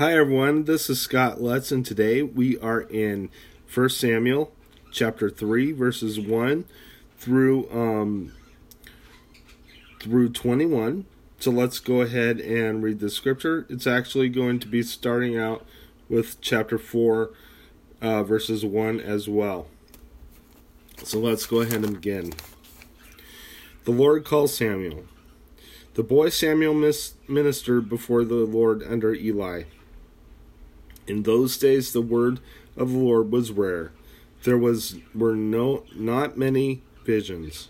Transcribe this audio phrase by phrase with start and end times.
[0.00, 3.28] Hi everyone, this is Scott Lutz, and today we are in
[3.74, 4.50] 1 Samuel
[4.90, 6.64] chapter 3, verses 1
[7.18, 8.32] through um,
[10.00, 11.04] through 21.
[11.38, 13.66] So let's go ahead and read the scripture.
[13.68, 15.66] It's actually going to be starting out
[16.08, 17.32] with chapter 4,
[18.00, 19.66] uh, verses 1 as well.
[21.04, 22.32] So let's go ahead and begin.
[23.84, 25.04] The Lord calls Samuel.
[25.92, 26.72] The boy Samuel
[27.28, 29.64] ministered before the Lord under Eli.
[31.06, 32.40] In those days the word
[32.76, 33.92] of the Lord was rare.
[34.44, 37.68] There was were no not many visions.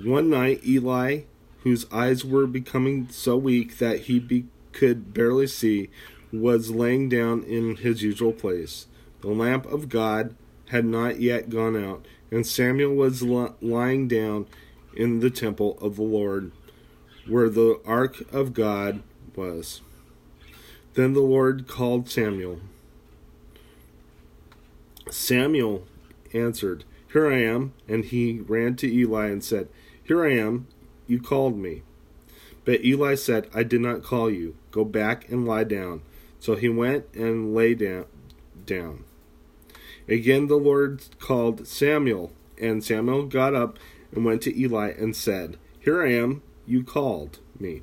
[0.00, 1.22] One night Eli,
[1.62, 5.90] whose eyes were becoming so weak that he be, could barely see,
[6.32, 8.86] was laying down in his usual place.
[9.20, 10.36] The lamp of God
[10.68, 14.46] had not yet gone out, and Samuel was li- lying down
[14.94, 16.52] in the temple of the Lord,
[17.26, 19.02] where the ark of God
[19.34, 19.80] was.
[20.94, 22.60] Then the Lord called Samuel.
[25.10, 25.86] Samuel
[26.34, 27.72] answered, Here I am.
[27.86, 29.68] And he ran to Eli and said,
[30.02, 30.66] Here I am.
[31.06, 31.82] You called me.
[32.64, 34.56] But Eli said, I did not call you.
[34.70, 36.02] Go back and lie down.
[36.40, 38.06] So he went and lay down.
[38.66, 39.04] down.
[40.08, 43.78] Again the Lord called Samuel, and Samuel got up
[44.12, 46.42] and went to Eli and said, Here I am.
[46.66, 47.82] You called me.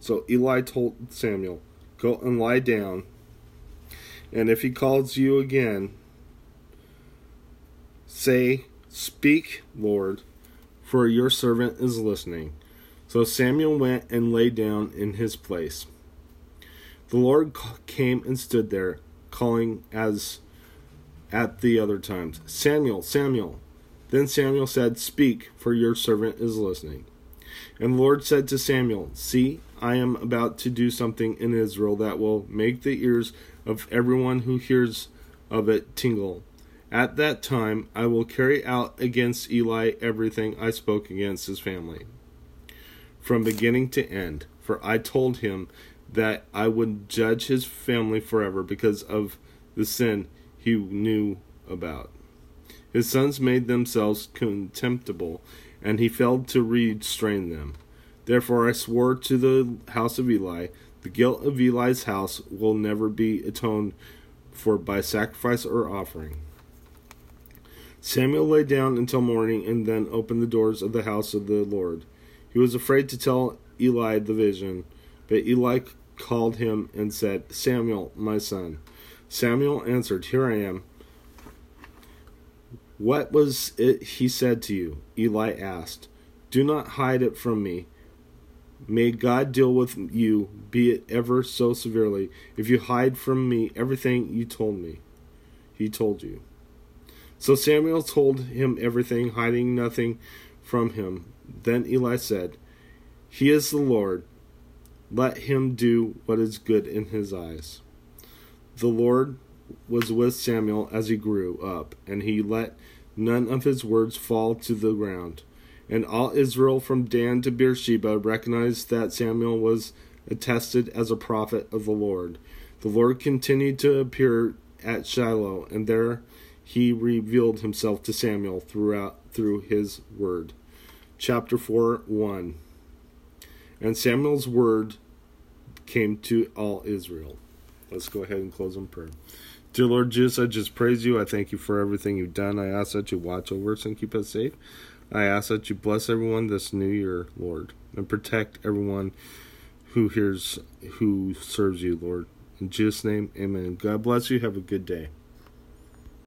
[0.00, 1.60] So Eli told Samuel,
[1.98, 3.04] Go and lie down.
[4.32, 5.94] And if he calls you again,
[8.06, 10.22] say, Speak, Lord,
[10.82, 12.52] for your servant is listening.
[13.08, 15.86] So Samuel went and lay down in his place.
[17.08, 17.56] The Lord
[17.86, 19.00] came and stood there,
[19.30, 20.40] calling as
[21.32, 23.58] at the other times, Samuel, Samuel.
[24.10, 27.04] Then Samuel said, Speak, for your servant is listening.
[27.80, 31.96] And the Lord said to Samuel, See, I am about to do something in Israel
[31.96, 33.32] that will make the ears
[33.64, 35.08] of everyone who hears
[35.50, 36.42] of it tingle.
[36.90, 42.06] At that time, I will carry out against Eli everything I spoke against his family,
[43.20, 44.46] from beginning to end.
[44.60, 45.68] For I told him
[46.10, 49.38] that I would judge his family forever because of
[49.76, 51.38] the sin he knew
[51.68, 52.10] about.
[52.92, 55.42] His sons made themselves contemptible
[55.82, 57.74] and he failed to restrain them.
[58.24, 60.68] Therefore I swore to the house of Eli,
[61.02, 63.94] the guilt of Eli's house will never be atoned
[64.52, 66.38] for by sacrifice or offering.
[68.00, 71.64] Samuel lay down until morning and then opened the doors of the house of the
[71.64, 72.04] Lord.
[72.52, 74.84] He was afraid to tell Eli the vision,
[75.26, 75.80] but Eli
[76.16, 78.78] called him and said, Samuel, my son.
[79.28, 80.82] Samuel answered, Here I am.
[82.98, 85.00] What was it he said to you?
[85.16, 86.08] Eli asked.
[86.50, 87.86] Do not hide it from me.
[88.86, 93.70] May God deal with you, be it ever so severely, if you hide from me
[93.74, 95.00] everything you told me.
[95.74, 96.42] He told you.
[97.38, 100.18] So Samuel told him everything, hiding nothing
[100.62, 101.32] from him.
[101.62, 102.56] Then Eli said,
[103.28, 104.24] He is the Lord.
[105.10, 107.80] Let him do what is good in his eyes.
[108.76, 109.38] The Lord
[109.88, 112.74] was with Samuel as he grew up, and he let
[113.16, 115.42] none of his words fall to the ground.
[115.88, 119.92] And all Israel from Dan to Beersheba recognized that Samuel was
[120.30, 122.38] attested as a prophet of the Lord.
[122.80, 126.22] The Lord continued to appear at Shiloh, and there
[126.62, 130.52] he revealed himself to Samuel throughout through his word.
[131.16, 132.54] Chapter 4 1
[133.80, 134.96] And Samuel's word
[135.86, 137.38] came to all Israel.
[137.90, 139.08] Let's go ahead and close in prayer.
[139.78, 141.20] Dear Lord Jesus, I just praise you.
[141.20, 142.58] I thank you for everything you've done.
[142.58, 144.54] I ask that you watch over us and keep us safe.
[145.12, 149.12] I ask that you bless everyone this new year, Lord, and protect everyone
[149.90, 150.58] who hears,
[150.94, 152.26] who serves you, Lord.
[152.60, 153.76] In Jesus' name, amen.
[153.76, 154.40] God bless you.
[154.40, 155.10] Have a good day.